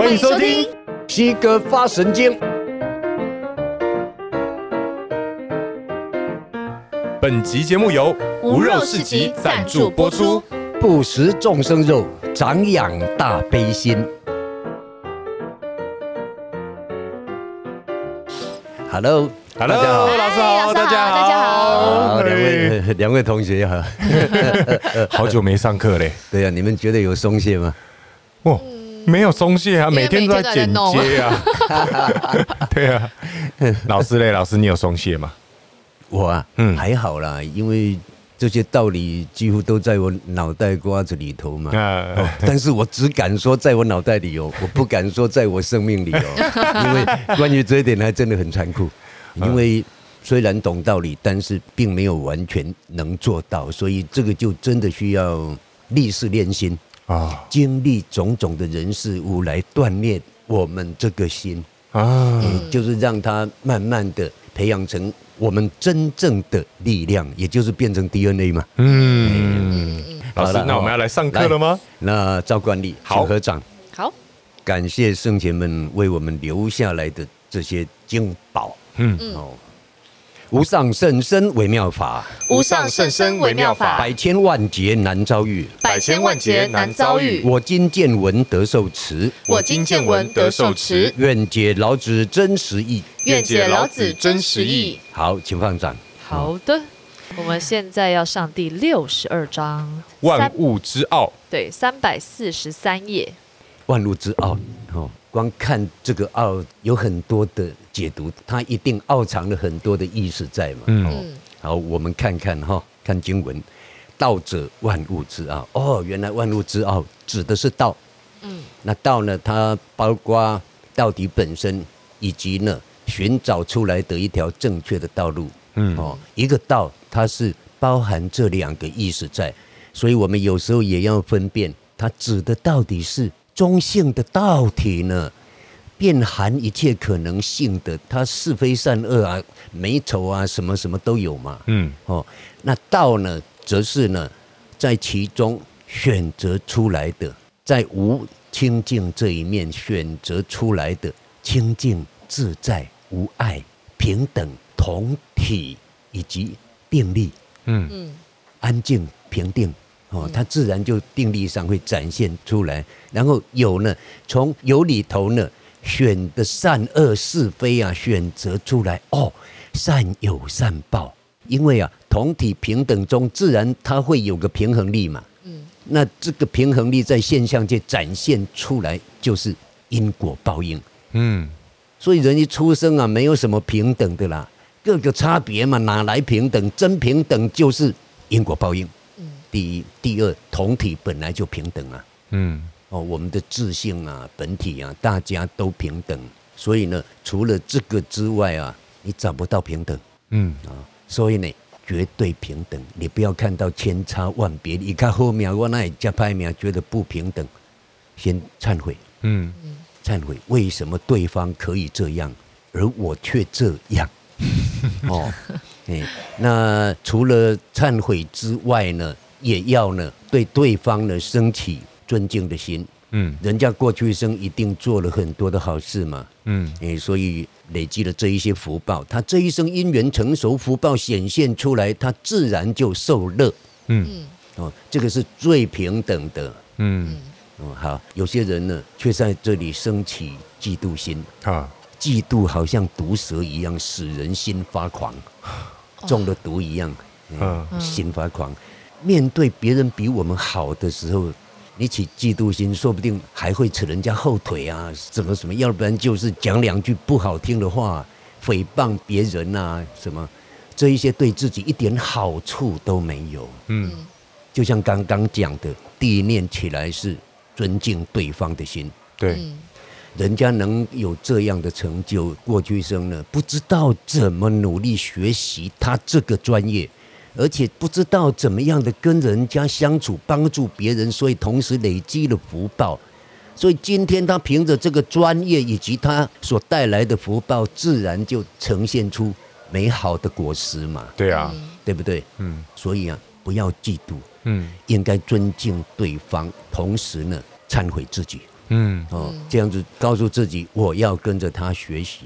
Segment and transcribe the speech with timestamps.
[0.00, 0.64] 欢迎收听
[1.08, 2.32] 《西哥发神经》。
[7.20, 10.42] 本集节目由无肉市集赞助播出。
[10.80, 14.02] 不食众生肉，长养大悲心。
[18.90, 23.82] Hello，Hello，大家好，老师好，大家好，大家好，两位两位同学好，
[25.18, 26.10] 好久没上课嘞。
[26.30, 27.74] 对呀，你们觉得有松懈吗？
[28.44, 28.58] 哦，
[29.06, 31.42] 没有松懈啊，每天都在剪接啊。
[32.70, 33.10] 对啊，
[33.86, 35.32] 老师嘞，老师你有松懈吗？
[36.08, 37.98] 我啊，嗯，还好啦，因为
[38.36, 41.70] 这些道理几乎都在我脑袋瓜子里头嘛。
[41.72, 48.88] 哦，但是我只敢说在我脑袋里哦，我不敢说在我生命里哦， 因为关于这一点还真的很残酷。
[49.34, 49.84] 因为
[50.22, 55.56] 虽然懂道理，但是并没有完全能做到，所以这个就真的需要
[55.88, 56.76] 历事练心
[57.10, 62.40] 啊，经历种种的人事物来锻炼我们这个心啊，
[62.70, 65.12] 就是让它慢慢的培养成。
[65.36, 68.62] 我们真正的力量，也就是变成 DNA 嘛。
[68.76, 71.80] 嗯，老师，那我们要来上课了吗？
[71.98, 73.60] 那照惯例，好，合掌。
[73.96, 74.12] 好，
[74.62, 78.76] 感谢圣贤们为我们留下来的这些经宝。
[78.98, 79.54] 嗯，哦。
[80.50, 87.40] 无上甚深微妙法，无上甚深微妙法，百千万劫难遭遇，百千万劫难遭遇。
[87.44, 91.14] 我今见闻得受持，我今见闻得受持。
[91.18, 94.98] 愿解老子真实意，愿解老子真实义。
[95.12, 95.96] 好，请放掌。
[96.26, 96.80] 好的，
[97.36, 101.32] 我们现在要上第六十二章，万物之奥。
[101.48, 103.32] 对，三百四十三页。
[103.86, 104.58] 万物之奥，
[104.92, 105.08] 哦。
[105.32, 110.80] 光看这个“奥”有很多的解读，它一定奥藏了很多的意思在嘛。
[110.86, 113.62] 嗯，好，我们看看哈，看经文
[114.16, 115.68] ，“道者，万物之奥”。
[115.72, 117.94] 哦，原来“万物之奥”指的是道。
[118.40, 119.38] 嗯，那道呢？
[119.44, 120.60] 它包括
[120.94, 121.84] 道体本身，
[122.20, 125.46] 以及呢寻找出来的一条正确的道路。
[125.74, 129.52] 嗯，哦，一个道，它是包含这两个意思在，
[129.92, 133.30] 所以我们有时候也要分辨，它指的到底是。
[133.52, 135.30] 中性的道体呢，
[136.00, 141.60] 遍含一切可能性的，它是非善恶啊，美丑啊，什么什么都有嘛。
[141.66, 142.24] 嗯，哦，
[142.62, 144.30] 那道呢，则是呢，
[144.78, 151.12] 在其中选择出来的，在无清净这一面选择出来的
[151.42, 153.62] 清净自在、无碍、
[153.98, 155.76] 平等、同体
[156.12, 156.56] 以及
[156.88, 157.30] 定力。
[157.66, 158.14] 嗯嗯，
[158.60, 159.70] 安静平定。
[160.08, 162.82] 哦，它自然就定力上会展现出来，
[163.12, 163.94] 然后有呢，
[164.26, 165.48] 从有里头呢
[165.82, 169.32] 选的善恶是非啊，选择出来哦，
[169.74, 171.14] 善有善报，
[171.46, 179.54] 因为啊同体平等中自然它会有个平衡力嘛，嗯，那这个平衡力在现象界展现出来就是
[179.88, 180.80] 因果报应，
[181.12, 181.48] 嗯，
[181.98, 184.48] 所以人一出生啊没有什么平等的啦，
[184.84, 186.70] 各个差别嘛，哪来平等？
[186.76, 187.94] 真平等就是
[188.28, 188.88] 因果报应。
[189.52, 192.04] 第一，第二，同体本来就平等啊。
[192.30, 196.20] 嗯，哦，我们的自性啊，本体啊，大家都平等。
[196.56, 199.98] 所以呢，除了这个之外啊，你找不到平等。
[200.30, 200.70] 嗯啊，
[201.08, 201.48] 所以呢，
[201.86, 202.80] 绝对平等。
[202.94, 207.46] 你不要看到千差万别，你看后面我那里加派名，觉得不平等，
[208.16, 208.96] 先忏悔。
[209.22, 209.52] 嗯，
[210.04, 212.32] 忏悔，为什么对方可以这样，
[212.72, 214.08] 而我却这样？
[215.08, 215.32] 哦，
[215.86, 216.06] 哎，
[216.38, 219.16] 那除了忏悔之外呢？
[219.42, 222.84] 也要呢，对对方呢升起尊敬的心。
[223.12, 226.26] 嗯，人家过去一生一定做了很多的好事嘛。
[226.46, 233.52] 嗯，所以累积了这一些福报，他这一生因缘成熟，福报显现出来，他自然就受乐。
[233.86, 234.26] 嗯，
[234.56, 236.52] 哦，这个是最平等的。
[236.78, 237.16] 嗯，
[237.58, 241.24] 哦，好，有些人呢却在这里升起嫉妒心。
[241.44, 241.68] 啊，
[242.00, 245.14] 嫉妒好像毒蛇一样，使人心发狂，
[246.08, 246.92] 中了毒一样。
[247.40, 248.52] 嗯，心发狂。
[249.02, 251.32] 面对别人比我们好的时候，
[251.80, 258.04] 你起嫉妒心，说不定还会扯人家后腿啊，什么什么，要不然就是讲两句不好听的话，
[258.44, 260.28] 诽谤别人啊，什么，
[260.76, 263.48] 这一些对自己一点好处都没有。
[263.68, 263.90] 嗯，
[264.52, 267.16] 就像刚刚讲的，第一念起来是
[267.56, 268.90] 尊敬对方的心。
[269.16, 269.40] 对，
[270.18, 276.86] 人家能有这样的成就，过去生呢，不知道怎么努力学习他这个专业。
[277.36, 282.98] 而且不知道怎么样的跟人家相处，帮助别人，所以同时累积了福报。
[283.54, 289.32] 所以今天他凭着这个专业以及他所带来的福报，自然就呈现出
[289.70, 291.06] 美好的果实嘛。
[291.16, 291.54] 对啊，
[291.84, 292.24] 对不对？
[292.38, 292.64] 嗯。
[292.74, 298.40] 所以啊，不要嫉妒，嗯，应该尊敬对方，同时呢，忏悔自己。
[298.68, 302.20] 嗯，哦，这样子告诉自己，我要跟着他学习，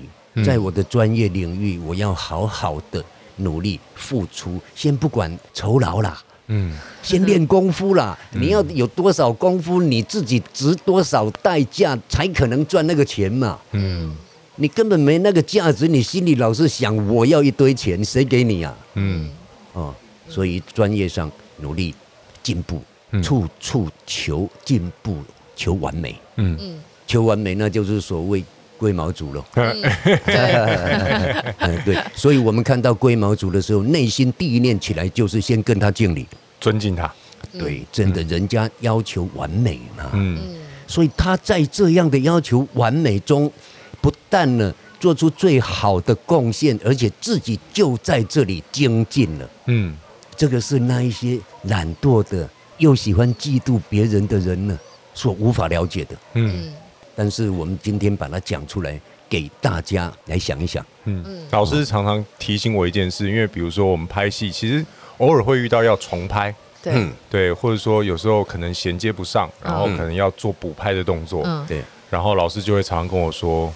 [0.45, 3.05] 在我的专业领域，我要好好的
[3.37, 6.23] 努力付出，先不管酬劳啦。
[6.49, 8.19] 嗯，先练功夫啦！
[8.33, 13.59] 你要有多少功夫，你自己值多少代价，才可能赚那个钱嘛。
[13.73, 14.15] 嗯，
[14.57, 18.77] 你根本没那个价值，你心里老是想我要一堆钱，谁给你啊？
[18.93, 19.31] 嗯，
[19.73, 19.95] 哦，
[20.29, 21.95] 所以专业上努力
[22.43, 22.83] 进步，
[23.23, 25.17] 处处求进步，
[25.57, 26.15] 求完美。
[26.37, 28.45] 嗯嗯，求完美那就是所谓
[28.85, 29.43] 龟毛族了。
[29.55, 29.81] 嗯，
[31.87, 36.27] 对，所以我们看到龟毛族的时候，内心第一念起来就是先跟他敬礼，
[36.61, 37.11] 尊敬他。
[37.59, 40.11] 对，真的，人家要求完美嘛。
[40.13, 40.39] 嗯，
[40.87, 43.51] 所以他在这样的要求完美中，
[44.03, 44.71] 不但呢
[45.01, 49.49] 做出最好的贡献，而且自己就在这里精进了。
[49.65, 49.97] 嗯，
[50.37, 52.47] 这个是那一些懒惰的
[52.77, 54.79] 又喜欢嫉妒别人的人呢
[55.15, 56.15] 所无法了解的。
[56.35, 56.71] 嗯。
[57.15, 60.85] 但是我们今天把它讲出来，给大家来想一想。
[61.05, 64.85] 嗯，老师常常提醒我一件事，因为比如说我们拍戏，其实
[65.19, 73.73] 偶尔会遇到要重拍，对，对，或者说有时候可能衔接不上，然后可能要做补拍的动作，对，然后老师就会常常跟我说，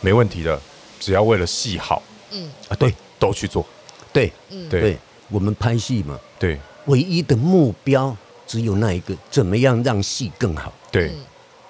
[0.00, 0.60] 没问题的，
[1.00, 2.50] 只要为了戏好，嗯。
[2.68, 3.66] 啊，对，都去做，
[4.12, 4.96] 对，嗯，对，
[5.30, 11.12] 我们拍戏嘛，对，唯一的目标只有那一个，怎么样让戏更好，对。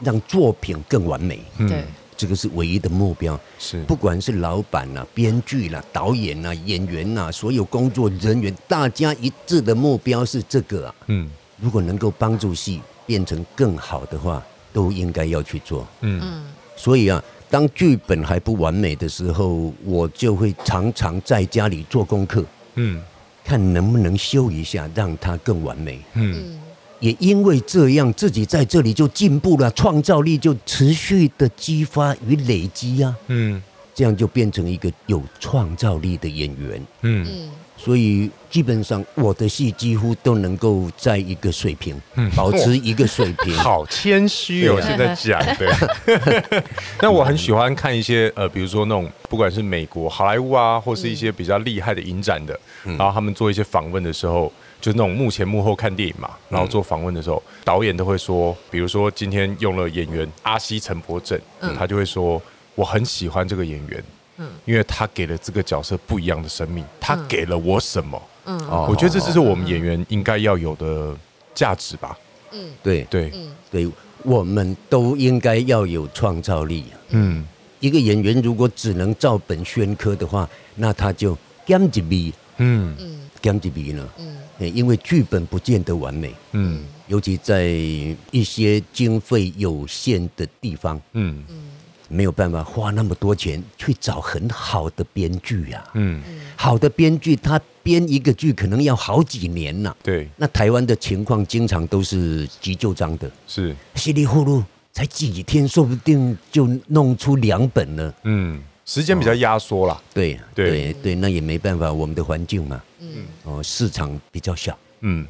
[0.00, 1.84] 让作品更完美，对、嗯，
[2.16, 3.38] 这个是唯一的目标。
[3.58, 10.94] 是，不管是老板啦、啊、编剧啦、导演啦、啊、演员呐、啊，所有工作人员，大家一致的目标是这个啊。
[11.06, 11.28] 嗯，
[11.60, 14.42] 如果能够帮助戏变成更好的话，
[14.72, 15.86] 都应该要去做。
[16.02, 16.44] 嗯，
[16.76, 22.44] 所以啊，当剧本还不完美的时候，我就会常常在家里做功课。
[22.74, 23.02] 嗯，
[23.44, 26.00] 看能不能修一下，让它更完美。
[26.14, 26.60] 嗯。
[27.00, 33.14] 也因为这样，自己在这里就进步了，创造力就持续的激发与累积啊。
[33.28, 33.62] 嗯，
[33.94, 36.82] 这样就变成一个有创造力的演员。
[37.02, 41.94] 嗯，所以基本上我的戏几乎都能够在一个水平，
[42.34, 43.54] 保持一个水平。
[43.58, 46.64] 好谦虚哦，现在讲的。
[47.00, 54.52] 那我很喜欢看一些呃，比如说那种不管是美国好莱坞啊，或是一些比较厉害的影展的，然后他们做一些访问的时候。
[54.88, 62.40] 就那种幕前幕后看电影嘛，然后做访问的时候，嗯、导演都会说，比如说今天用了演员阿西陈柏正，嗯、他就会说
[62.75, 64.02] 我很喜欢这个演员，
[64.38, 68.23] 嗯，因为他给了这个角色不一样的生命，他给了我什么？
[68.46, 68.58] 嗯，
[68.88, 71.14] 我觉得这就是我们演员应该要有的
[71.55, 72.17] 价值吧。
[72.52, 73.31] 嗯，对对
[73.70, 73.87] 对，
[74.23, 76.87] 我们都应该要有创造力。
[77.11, 77.46] 嗯，
[77.81, 81.37] 一个演员如果只能照本宣科的话，那他就
[81.67, 82.32] 减一米。
[82.58, 82.94] 嗯。
[82.99, 84.08] 嗯，减一米呢？
[84.19, 84.37] 嗯。
[84.60, 87.66] 因为剧本不见得完美，嗯，尤其在
[88.32, 91.44] 一些经费有限的地方，嗯，
[92.08, 96.20] 没有办法花那么多钱去找很好的编剧呀，嗯，
[96.56, 103.76] 好的编剧他编一个剧可能要好几年呐，对，那台湾的情况经常都是急救章的，是。
[103.94, 108.61] 稀里糊涂才几天，说不定就弄出两本了，嗯。
[108.88, 110.90] 时间比较压缩了，对对。
[111.02, 115.26] 对，那也没办法，我们的环境嘛，嗯，哦，市场比较小，嗯，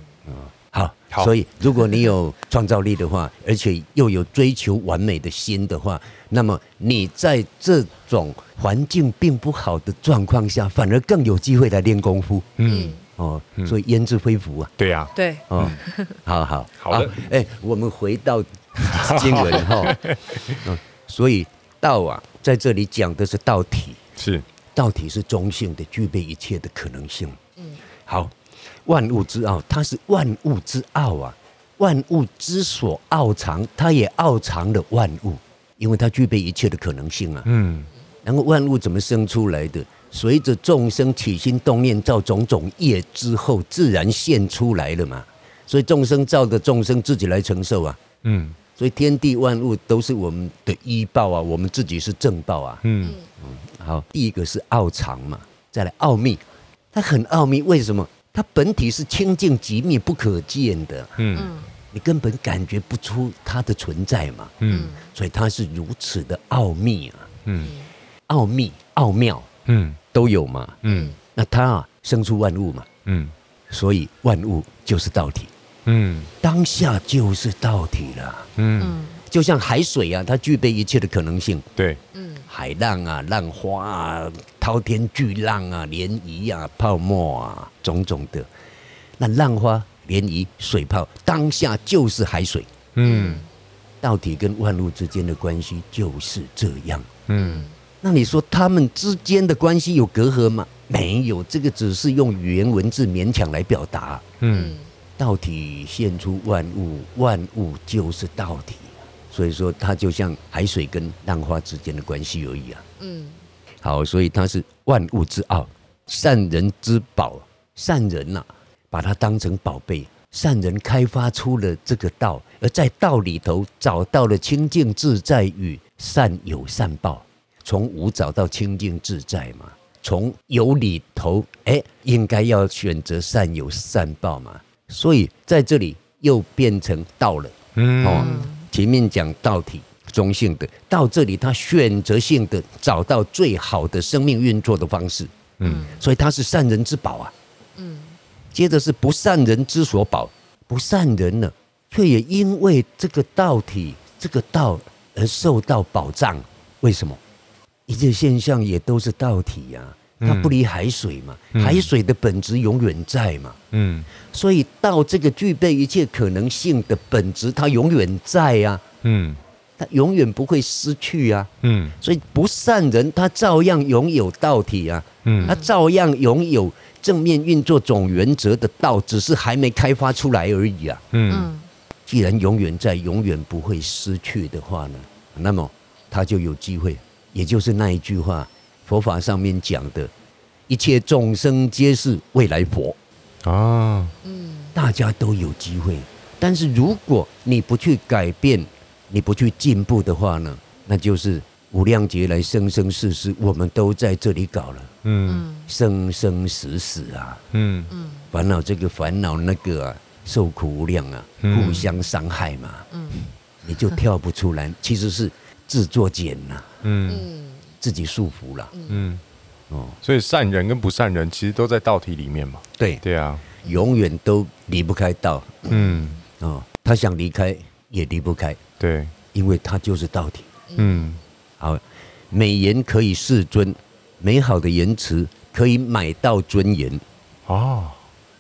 [0.71, 15.69] 好，好，所以如果你有创造力的话，而且又有追求完美的心的话，那么你在这种环境并不好的状况下，反而更有机会来练功夫，嗯，哦，所以焉知非福啊，对呀，对，哦，
[16.23, 18.41] 好好好的，哎，我们回到
[19.19, 19.97] 经文哈，
[20.67, 21.45] 嗯，所以。
[21.81, 24.43] 道啊，在这里讲的是道体，是
[24.75, 27.31] 道体是中性的，具备一切的可能性。
[27.57, 28.29] 嗯，好，
[28.87, 31.35] 万物之奥，它是万物之奥啊，
[31.79, 35.35] 万物之所奥藏，它也奥藏了万物，
[35.77, 37.43] 因为它具备一切的可能性啊。
[37.47, 37.85] 嗯，
[38.25, 39.85] 然后万物怎么生出来的？
[40.11, 45.25] 随着众生起心动念造种种业之后，自然现出来了嘛。
[45.67, 47.99] 所以众生造的众生自己来承受啊。
[48.23, 48.53] 嗯。
[48.79, 52.79] 所以天地万物都是我们的依报啊，我们自己是正报啊。
[52.85, 55.41] 嗯嗯，好，第一个是奥藏嘛，
[55.73, 56.39] 再来奥秘，
[56.93, 58.09] 它很奥秘，为什么？
[58.33, 61.05] 它本体是清净极密不可见的。
[61.17, 61.59] 嗯，
[61.91, 64.49] 你根本感觉不出它的存在嘛。
[64.61, 67.15] 嗯，所以它是如此的奥秘啊。
[67.47, 67.67] 嗯，
[68.29, 70.73] 奥秘、奥妙，嗯，都有嘛。
[70.83, 72.85] 嗯，那它啊，生出万物嘛。
[73.07, 73.29] 嗯，
[73.71, 75.49] 所以万物就是道体。
[75.91, 78.47] 嗯，当下就是道体了。
[78.57, 81.63] 嗯，就像海水啊，它具备一切的可能性。
[81.75, 88.45] 对，嗯，海浪啊，浪花啊，滔天巨浪啊，涟漪啊，泡沫啊，种种的。
[89.17, 92.63] 那浪花、涟漪、水泡，当下就是海水。
[92.95, 93.39] 嗯，
[93.99, 97.03] 道体跟万物之间的关系就是这样。
[97.29, 97.65] 嗯，
[98.03, 100.67] 那你说他们之间的关系有隔阂吗？
[100.87, 104.21] 没有，这个只是用语言文字勉强来表达。
[104.41, 104.75] 嗯，
[105.19, 108.77] 道体现出万物，万物就是道体，
[109.31, 112.85] 所以说它就像海水跟浪花之间的关系而已啊。
[113.01, 113.29] 嗯，
[113.81, 115.69] 好，所以它是万物之奥，
[116.07, 117.39] 善人之宝，
[117.75, 118.47] 善人呐、啊，
[118.89, 120.07] 把它当成宝贝。
[120.31, 127.25] 善人开发出了这个道，而在道里头找到了清净自在与善有善报，
[127.65, 129.73] 从无找到清净自在嘛，
[130.03, 137.51] 从有里头，哎，应该要选择善有善报嘛，所以在这里又变成道了。
[137.75, 138.25] 嗯，哦，
[138.71, 139.81] 前面讲道体
[140.11, 145.27] 中性的，到这里他选择性的找到最好的生命运作的方式。
[145.59, 147.33] 嗯，所以他是善人之宝啊。
[147.77, 147.99] 嗯。
[148.53, 150.29] 接着是不善人之所宝，
[150.67, 151.53] 不善人呢，
[151.91, 154.81] 却也因为这个道体、这个道
[155.15, 156.43] 而受到保障。
[156.81, 157.17] 为什么？
[157.87, 159.83] 一切现象也都是道体呀，
[160.21, 163.55] 它不离海水嘛，海水的本质永远在嘛。
[163.71, 168.81] 嗯，所以道这个具备一切可能性的本质，它永远在呀。
[169.03, 169.35] 嗯，
[169.79, 171.47] 它永远不会失去啊。
[171.63, 175.03] 嗯，所以不善人他照样拥有道体啊。
[175.25, 176.73] 嗯，他照样拥有。
[177.01, 181.01] 正面运作总原则的道，只是还没开发出来而已啊。
[181.13, 181.57] 嗯，
[182.05, 184.99] 既然永远在，永远不会失去的话呢，
[185.37, 185.71] 那么
[186.11, 186.97] 他就有机会。
[187.33, 188.47] 也就是那一句话，
[188.89, 190.09] 佛法上面讲的，
[190.67, 192.97] 一切众生皆是未来佛。
[193.45, 194.09] 啊。
[194.25, 195.99] 嗯，大家都有机会。
[196.41, 198.65] 但是如果你不去改变，
[199.11, 201.41] 你不去进步的话呢，那就是。
[201.71, 207.85] 无量劫来，生生世世，我们都在这里搞了，嗯，生生死死啊，嗯。
[207.91, 213.07] 嗯，烦恼这个烦恼那个啊，受苦无量啊，互相伤害嘛，嗯，
[213.67, 215.31] 你就跳不出来，其实是
[215.67, 217.45] 自作茧呐，嗯，
[217.81, 219.19] 自己束缚了，嗯，
[219.69, 222.97] 哦，所以善人跟不善人其实都在道体里面嘛，对。
[222.97, 226.09] 对啊，永远都离不开道，嗯，
[226.41, 227.57] 哦，他想离开
[227.91, 230.43] 也离不开，对，因为他就是道体，
[230.77, 231.15] 嗯。
[231.59, 231.79] 好，
[232.31, 233.75] 美言可以世尊，
[234.21, 237.01] 美好的言辞可以买到尊严。
[237.47, 237.91] 哦，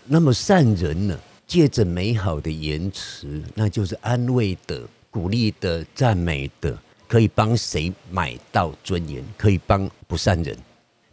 [0.04, 1.18] 那么善人呢？
[1.46, 6.78] 借着美好的言辞，那就是安慰的、鼓励的、赞美的，
[7.08, 9.24] 可以帮谁买到尊严？
[9.36, 10.56] 可以帮不善人。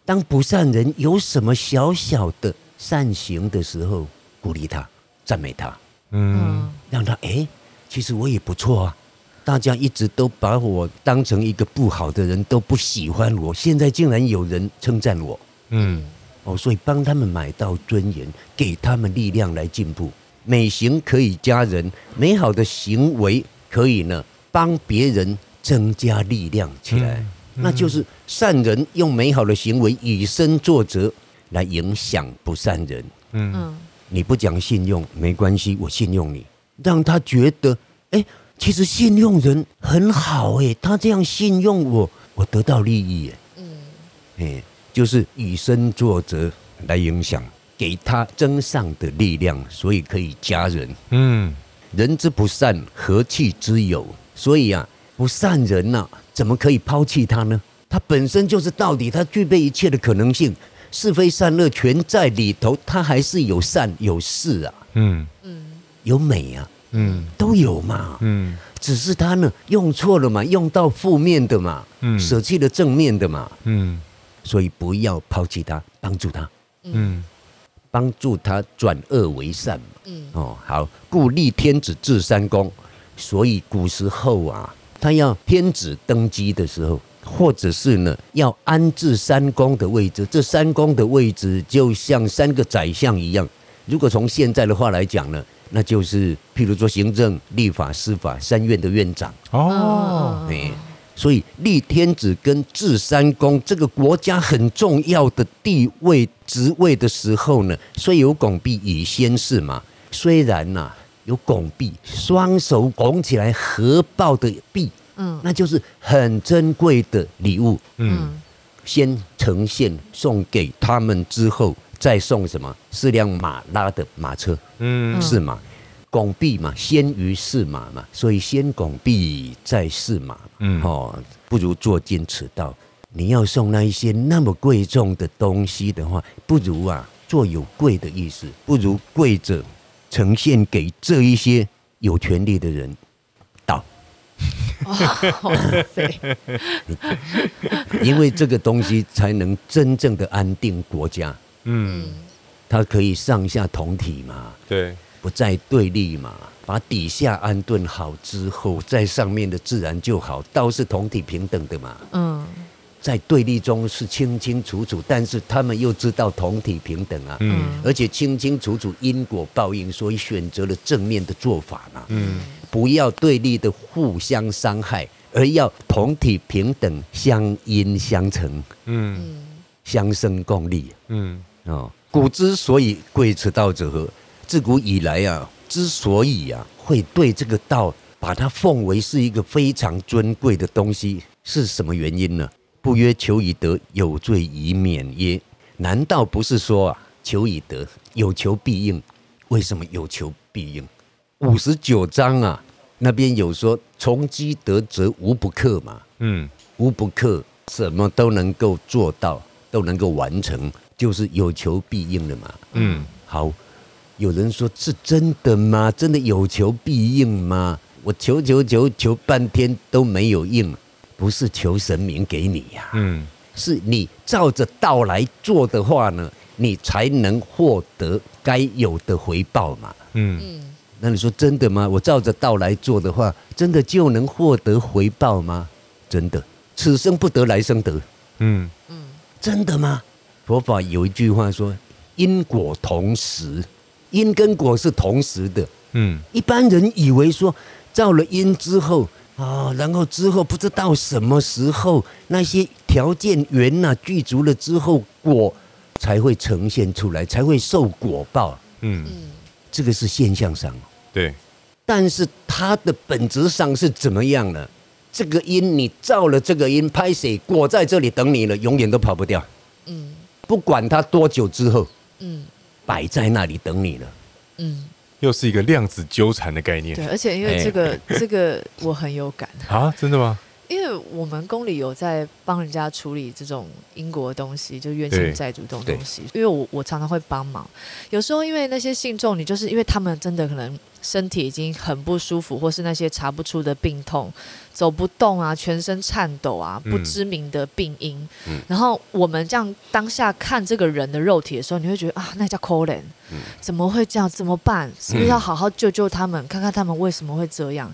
[0.03, 4.05] 当不善人有什么小小的善行的时候，
[4.39, 4.87] 鼓励他、
[5.23, 5.75] 赞美他，
[6.11, 7.47] 嗯，让他哎、欸，
[7.89, 8.95] 其实我也不错啊。
[9.43, 13.53] 大家一直都把我当成一个不好的人，都不喜欢我。
[13.53, 16.03] 现在竟然有人称赞我，嗯，
[16.43, 20.11] 哦，所以帮他们买到尊严，给他们力量来进步。
[20.43, 27.25] 美行可以加人，美好的行为可以呢帮别人增加力量起来。
[27.55, 31.11] 那就是善人用美好的行为以身作则
[31.49, 33.03] 来影响不善人。
[33.31, 33.75] 嗯，
[34.09, 36.45] 你不讲信用没关系，我信用你，
[36.83, 37.75] 让他觉得
[38.11, 38.23] 哎。
[38.57, 43.77] 其实信用人很好哎，他这样信用我，我得到利益哎，嗯，
[44.39, 46.49] 哎，就是以身作则
[46.87, 47.43] 来影响，
[47.77, 50.95] 给他增上的力量，所以可以加人。
[51.09, 51.53] 嗯，
[51.91, 54.07] 人之不善，何弃之有？
[54.33, 57.61] 所以啊，不善人呐、啊，怎么可以抛弃他呢？
[57.89, 60.53] 他本身就是道理，他具备一切的可能性，
[60.91, 65.65] 是非善恶全在里头，他还是有善有事啊，嗯嗯，
[66.03, 66.69] 有美啊。
[66.97, 68.17] 嗯，都有嘛。
[68.21, 71.85] 嗯，只是他呢用错了嘛，用到负面的嘛。
[71.99, 73.51] 嗯，舍弃了正面的嘛。
[73.65, 73.99] 嗯，
[74.43, 76.49] 所以不要抛弃他，帮助他。
[76.83, 77.21] 嗯，
[77.91, 79.77] 帮助他转恶为善。
[80.05, 82.71] 嗯，哦，好，故立天子治三公。
[83.17, 84.73] 所以古时候啊，
[85.05, 93.47] 他要天子登基的时候，或者是呢要安置三公的位置，这三公的位置就像三个宰相一样。
[93.85, 95.45] 如果从现在的话来讲呢？
[95.69, 100.71] 那就是，譬如说行政、立法、司法三院的院长哦，哎，
[101.15, 118.41] 所以立天子跟治三公这个国家很重要的地位职位的时候呢，虽有拱璧以先事嘛，虽然呐、啊、有拱璧，双手拱起来合抱的璧，嗯，那就是很珍贵的礼物，嗯，
[118.83, 121.75] 先呈现送给他们之后。
[121.97, 122.75] 再送什么？
[122.91, 125.57] 四辆马拉的马车，嗯，是马，
[126.09, 131.17] 拱璧嘛，先于驷马嘛，所以先拱璧再驷马，嗯，哦，
[131.47, 132.75] 不如做尽此道。
[133.13, 139.63] 你要送那一些那么贵重的东西的话，不如啊，做有贵的意思，不如跪着
[140.15, 141.67] 呈现给这一些
[141.99, 142.95] 有权利的人
[143.65, 143.83] 道，
[144.85, 145.53] 哇
[145.93, 146.37] 塞！
[148.01, 151.35] 因为这个东西才能真正的安定国家。
[151.65, 152.07] 嗯，
[152.69, 156.33] 它可以上下同体嘛，对，不再对立嘛。
[156.65, 161.97] 把底下安顿好之后，在上面的自然就好，道是同体平等的嘛。
[162.13, 162.47] 嗯，
[163.05, 167.37] 在对立中是清清楚楚，但是他们又知道同体平等啊。
[167.39, 172.03] 嗯，而且清清楚楚因果报应，所以选择了正面的做法嘛。
[172.07, 172.39] 嗯，
[172.71, 178.63] 不要对立的互相伤害，而要同体平等，相因相成。
[178.85, 179.39] 嗯，
[179.83, 180.87] 相生共利。
[181.09, 184.09] 嗯，哦，古之所以贵此道者何？
[184.47, 185.47] 自古以来啊。
[185.69, 192.49] 之所以啊会对这个道把它奉为是一个非常尊贵的东西，是什么原因呢？
[192.85, 195.41] 不曰求以得，有罪以免耶？
[195.77, 199.01] 难道不是说啊求以得，有求必应？
[199.47, 200.87] 为什么有求必应？
[201.39, 202.63] 五十九章啊
[202.99, 213.51] 那边有说从积德则无不克嘛，嗯，无不克，什么都能够做到，都能够完成，就是有求必应的嘛，嗯，好。
[214.17, 215.91] 有人说是真的吗？
[215.91, 217.79] 真的有求必应吗？
[218.03, 220.71] 我求求求求半天都没有应，
[221.17, 230.61] 不是求神明给你呀，嗯，是你照着道来做的话呢，你才能获得该有的回报嘛，嗯，
[230.99, 231.87] 那你说真的吗？
[231.87, 235.67] 我照着道来做的话，真的就能获得回报吗？
[236.09, 236.43] 真的，
[236.75, 238.01] 此生不得来生得，
[238.39, 238.69] 嗯。
[238.89, 239.03] 嗯，
[239.39, 240.01] 真的吗？
[240.45, 241.75] 佛法有一句话说，
[242.15, 243.63] 因果同时。
[244.11, 247.53] 因跟果是同时的，嗯，一般人以为说
[247.91, 255.53] 造了因之后啊，然后之后不知道什么时候那些条件缘呐具足了之后，果
[255.99, 259.05] 才会呈现出来，才会受果报，嗯，
[259.71, 260.73] 这个是现象上，
[261.13, 261.33] 对，
[261.85, 264.67] 但是它的本质上是怎么样呢？
[265.11, 269.45] 这个因你造了这个因，拍谁果在这里等你了，永远都跑不掉，
[269.85, 270.13] 嗯，
[270.47, 271.87] 不管它多久之后，
[272.19, 272.45] 嗯。
[272.87, 274.07] 摆在那里等你了，
[274.57, 274.85] 嗯，
[275.19, 276.95] 又是一个量子纠缠的概念。
[276.95, 280.37] 对，而且因为这个，欸、这个我很有感啊，真的吗？
[280.67, 286.23] 因为我们宫里有在帮人家处理这种英国的东西，就冤亲债主这种东西。
[286.33, 287.67] 因为我我常常会帮忙，
[288.09, 294.31] 有时候因为那些信众，你就是因为他们真的可能身体已经很不舒服，或是那些查不出的病痛，
[294.73, 298.17] 走不动啊，全身颤抖啊，不知名的病因。
[298.47, 302.99] 嗯、然后我们这样当下看这个人的肉体的时候，你会觉得啊，那叫可怜，
[303.61, 304.29] 怎么会这样？
[304.29, 304.91] 怎么办？
[304.99, 307.93] 是不是要好好救救他们，看看他们为什么会这样？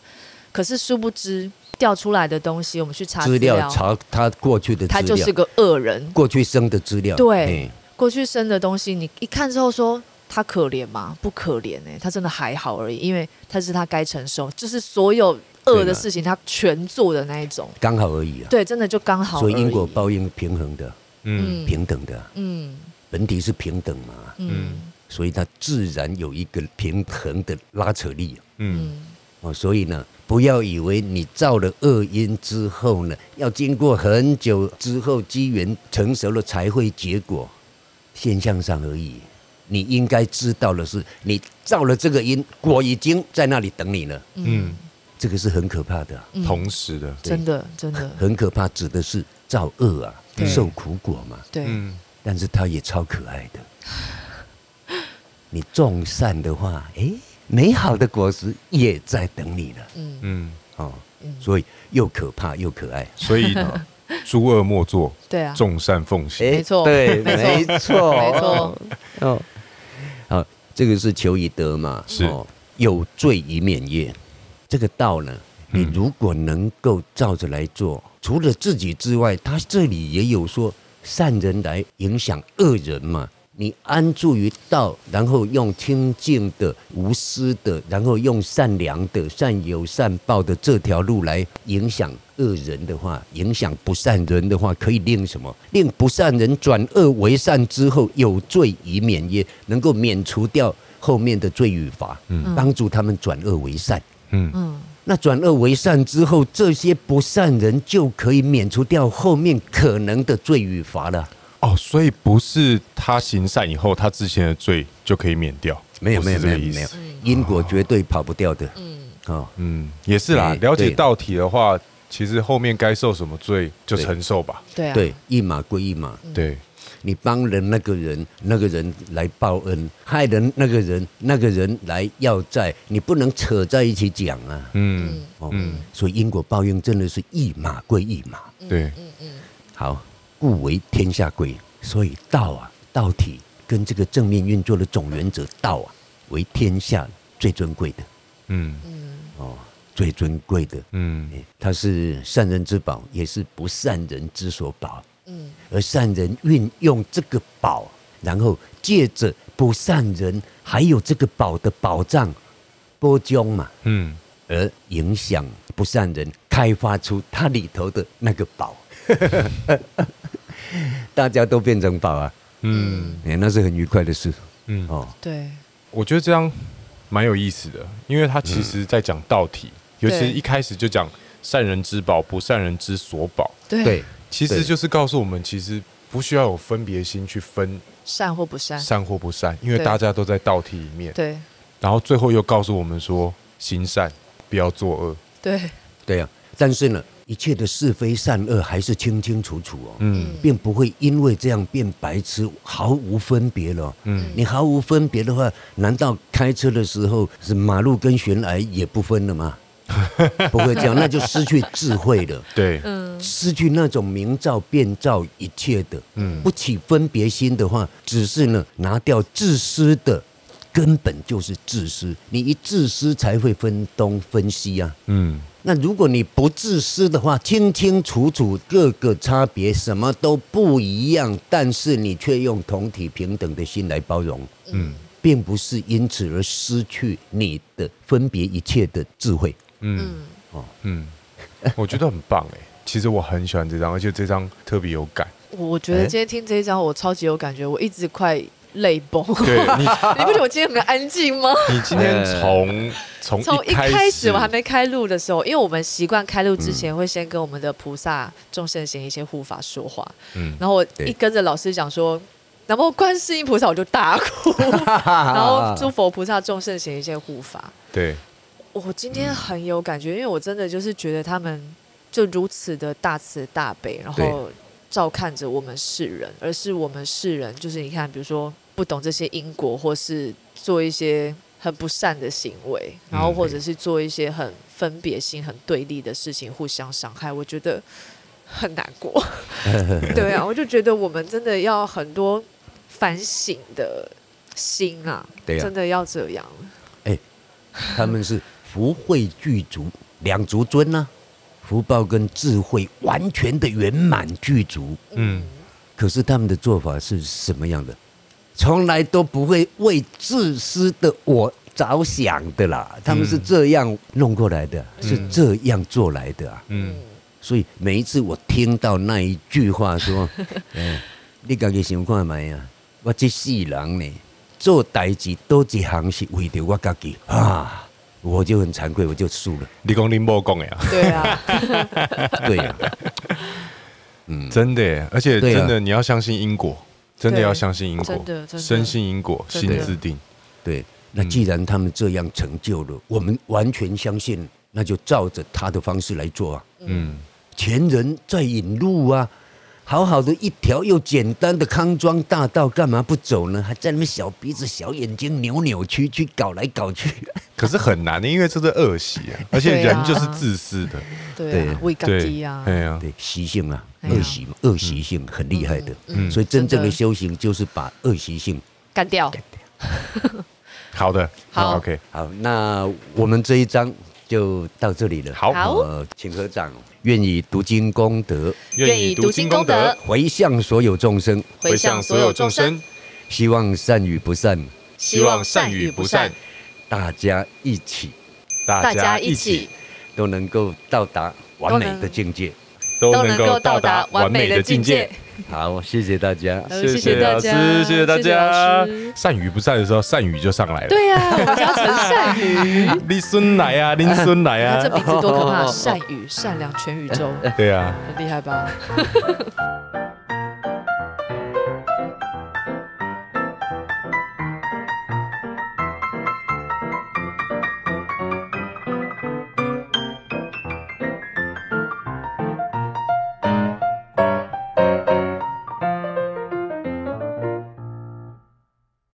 [0.52, 1.52] 可是殊不知。
[1.82, 7.16] 调出来的东西，我们去查资料，查他过去的资料，他就是个恶人，过去生的资料。
[7.16, 11.18] 对，过去生的东西，你一看之后说他可怜吗？
[11.24, 18.48] 不可怜哎，他真的还好而已，因为他是他该承受，就是所有恶的事情他全做的那一种，刚好而已啊。
[18.48, 19.40] 对，真的就刚好。
[19.40, 22.78] 所以因果报应平衡的，嗯，平等的，嗯，
[23.10, 29.02] 本体是平等嘛，嗯，所以他自然有一个平衡的拉扯力，嗯，
[29.42, 30.06] 哦，所以呢。
[30.28, 37.50] 不要以为你造了恶因之后呢，要经过很久之后机缘成熟了才会结果，
[38.14, 39.16] 现象上而已。
[39.68, 44.22] 你应该知道的是，你造了这个因，果已经在那里等你了。
[44.36, 44.74] 嗯，
[45.20, 51.38] 这个是很可怕的，嗯、同时的，真的真的很可怕，指的是造恶啊，受苦果嘛。
[51.52, 51.68] 对，
[52.24, 54.96] 但是它也超可爱的。
[55.50, 57.12] 你种善的话，哎。
[57.54, 59.82] 美好的果实也在等你呢。
[59.96, 60.94] 嗯嗯，哦，
[61.40, 63.06] 所以又可怕又可爱。
[63.16, 63.86] 所以呢，
[64.26, 66.50] 诸恶莫作，对啊，众善奉行。
[66.50, 68.78] 没错，对，没错，没错。
[69.20, 69.42] 哦，
[70.30, 72.02] 好，这个是求以德嘛？
[72.08, 72.30] 是。
[72.78, 74.12] 有罪以免业？
[74.68, 75.38] 这个道呢，
[75.72, 83.30] 你如果能够照着来做，除了自己之外，他这里也有说善人来影响恶人嘛。
[83.62, 95.56] 你安住于道，然后用清净的、无私的，然后用善良的、善有善报的这条路来影响恶人的话，影响不善人的话，可以令什么？
[95.74, 99.46] 令不善人转恶为善之后，有罪以免也？
[99.68, 104.82] 能够免除掉后面的罪与罚，嗯，帮助他们转恶为善，嗯嗯。
[105.04, 111.30] 那转恶为善之后，这些不善人就可以免除掉后面可能的罪与罚了。
[111.62, 115.80] 哦，所以不是他行善以后，他之前的罪就可以免掉？
[116.00, 116.88] 没有，没有，没有，没有，
[117.24, 118.68] 因果绝对跑不掉的。
[118.76, 120.56] 嗯，哦，嗯，也是啦。
[120.60, 124.62] 了解道体的话，其实后面该受什么罪就承受吧。
[124.76, 126.18] 对啊，对，一码归一码。
[126.34, 126.58] 对，
[127.04, 132.74] 你帮了那个人，那个人来报恩；害人那个人，那个人来要债。
[132.88, 134.70] 你不能扯在一起讲啊。
[134.74, 138.40] 嗯哦，嗯，所以因果报应真的是一码归一码。
[138.68, 139.30] 对，嗯嗯。
[139.76, 140.04] 好，
[140.42, 141.56] 故为天下贵。
[141.84, 145.94] 所以道啊，道体跟这个正面运作的总原则，道啊，
[146.30, 147.08] 为天下
[147.40, 148.04] 最尊贵的。
[148.48, 149.14] 嗯嗯。
[149.38, 149.56] 哦，
[149.94, 150.82] 最尊贵的。
[150.94, 155.04] 嗯，它是善人之宝，也是不善人之所宝。
[155.28, 157.90] 嗯，而善人运用这个宝，
[158.22, 162.34] 然后借着不善人还有这个宝的宝藏，
[163.00, 168.76] 波将嘛，嗯，而影响不善人开发出它里头的那个宝，
[171.14, 174.34] 大家都变成宝啊，嗯，哎，那是很愉快的事，
[174.68, 175.50] 嗯哦，对，
[175.92, 176.52] 我觉得这样
[177.10, 181.10] 蛮有意思的，因为他其实在讲道体，尤其是一开始就讲
[181.42, 184.04] 善人之宝，不善人之所宝，对。
[184.30, 191.12] 其实就是告诉我们，其实不需要有分别心去分善或不善，善或不善，因为大家都在道体里面。
[191.12, 191.38] 对。
[191.82, 194.10] 然后最后又告诉我们说，行善，
[194.50, 195.16] 不要作恶。
[195.42, 195.60] 对。
[196.06, 196.30] 对呀。
[196.58, 199.96] 但是呢，一切的是非善恶还是清清楚楚哦。
[200.00, 200.28] 嗯。
[200.42, 203.96] 并不会因为这样变白痴，毫无分别了。
[204.04, 204.26] 嗯。
[204.36, 209.58] 你毫无分别的话，难道开车的时候是马路跟悬崖也不分了吗？
[210.52, 212.44] 不会这样，那就失去智慧了。
[212.54, 212.82] 对，
[213.20, 220.22] 失去那种明照变照一切的，嗯，不起分别心的话，只是呢，拿掉自私的，
[220.72, 222.16] 根本就是自私。
[222.30, 224.96] 你一自私才会分东分西啊。
[225.08, 239.56] 嗯，那如果你不自私的话，清清楚楚各个差别什么都不一样，但是你却用同体平等的心来包容，嗯，并不是因此而失去你的分别一切的智慧。
[239.82, 240.16] 嗯
[240.52, 241.06] 哦嗯，
[241.76, 245.28] 我觉得很棒哎，其实我很喜欢这张，而且这张特别有感。
[245.52, 248.42] 我觉得今天听这一张，我超级有感觉，我一直快
[248.74, 249.24] 泪崩。
[249.46, 249.84] 对你，
[250.18, 251.54] 你不觉得我今天很安静吗？
[251.70, 252.92] 你今天从
[253.22, 262.20] 从从一开始我还没开录的时候，因为我们习惯开录之前会先跟我们的菩萨众圣贤一些护法说话，嗯，然后我一跟着老师讲说，
[262.68, 264.52] 然后观世音菩萨我就大哭，
[264.98, 268.16] 然后诸佛菩萨众圣贤一些护法，对。
[268.74, 271.62] 我今天很有感觉，因为我真的就是觉得他们
[272.10, 274.50] 就如此的大慈大悲，然后
[274.90, 287.82] 照看着我们世人，而是我们世人，就是你看，比如说不懂这些因果，或是做一些很不善的行为，然后或者是做一些很分别心、很对立的事情，互相伤害，我觉得
[288.46, 289.24] 很难过。
[290.14, 292.44] 对啊，我就觉得我们真的要很多
[292.90, 294.12] 反省的
[294.56, 296.46] 心啊，对啊，真的要这样。
[297.06, 297.18] 哎，
[297.96, 298.42] 他们是。
[298.74, 299.88] 福慧具足，
[300.20, 301.04] 两足尊呢、啊？
[301.62, 304.96] 福报跟智慧完全的圆满具足。
[305.12, 305.44] 嗯，
[305.94, 307.94] 可是他们的做法是什么样的？
[308.62, 312.96] 从来都不会为自私的我着想的啦。
[313.04, 316.64] 他们是这样弄过来的，嗯、是这样做来的啊。
[316.68, 316.94] 嗯，
[317.42, 320.30] 所以每一次我听到那一句话说
[320.78, 321.02] ：“欸、
[321.42, 322.62] 你自己想看没啊？
[323.02, 324.14] 我这世人呢，
[324.60, 327.88] 做代志多一行是为着我家己啊。”
[328.22, 329.68] 我就很惭愧，我就输了。
[329.82, 330.78] 你讲你莫讲呀？
[330.92, 331.40] 对啊，
[332.46, 332.76] 对呀，
[334.28, 336.78] 嗯， 真的，而且真的，你要相信因果，
[337.22, 340.18] 真的要相信因果，真的，深信因果，心自定。
[340.64, 346.64] 对，那既然他们这样成就了，我们完全相信，那就照着他的方式来做啊。
[346.80, 347.16] 嗯，
[347.56, 349.30] 前人在引路啊。
[349.92, 353.62] 好好的一条又简单的康庄大道，干嘛不走呢？
[353.62, 357.14] 还在那边小鼻子、小眼睛、扭扭曲曲搞来搞去。
[357.58, 360.94] 可是很难的，因为这是恶习 啊，而且人就是自私的。
[361.36, 365.94] 对啊，为自己啊，对啊，对习性啊，恶习嘛，恶习性很厉害的。
[366.08, 368.62] 嗯，所以真正的修行就是把恶习性
[368.94, 369.30] 干掉。
[370.94, 373.92] 好的， 好，OK，好，那我们这一章
[374.26, 375.36] 就到这里了。
[375.36, 375.52] 好，
[375.82, 376.72] 呃，请合掌。
[377.04, 382.82] 愿以读经功德，愿以读经功德回向所有众生，回向所有众生。
[383.30, 384.60] 希望善与不善，
[384.98, 386.32] 希望善与不善，
[386.90, 388.10] 大家一起，
[388.68, 389.70] 大家一起
[390.16, 392.52] 都能够到达完美的境界。
[393.00, 395.10] 都能够到达完美的境界。
[395.50, 398.86] 好， 谢谢大家，谢谢老师，谢谢大家。
[399.16, 400.88] 善雨不善的时候，善雨就上来了。
[400.88, 402.90] 对呀， 我们叫陈善宇。
[403.08, 405.66] 你孙来啊， 林孙来啊，这名字多可怕！
[405.68, 407.30] 善雨，善良全宇宙。
[407.58, 408.68] 对呀，很厉害吧？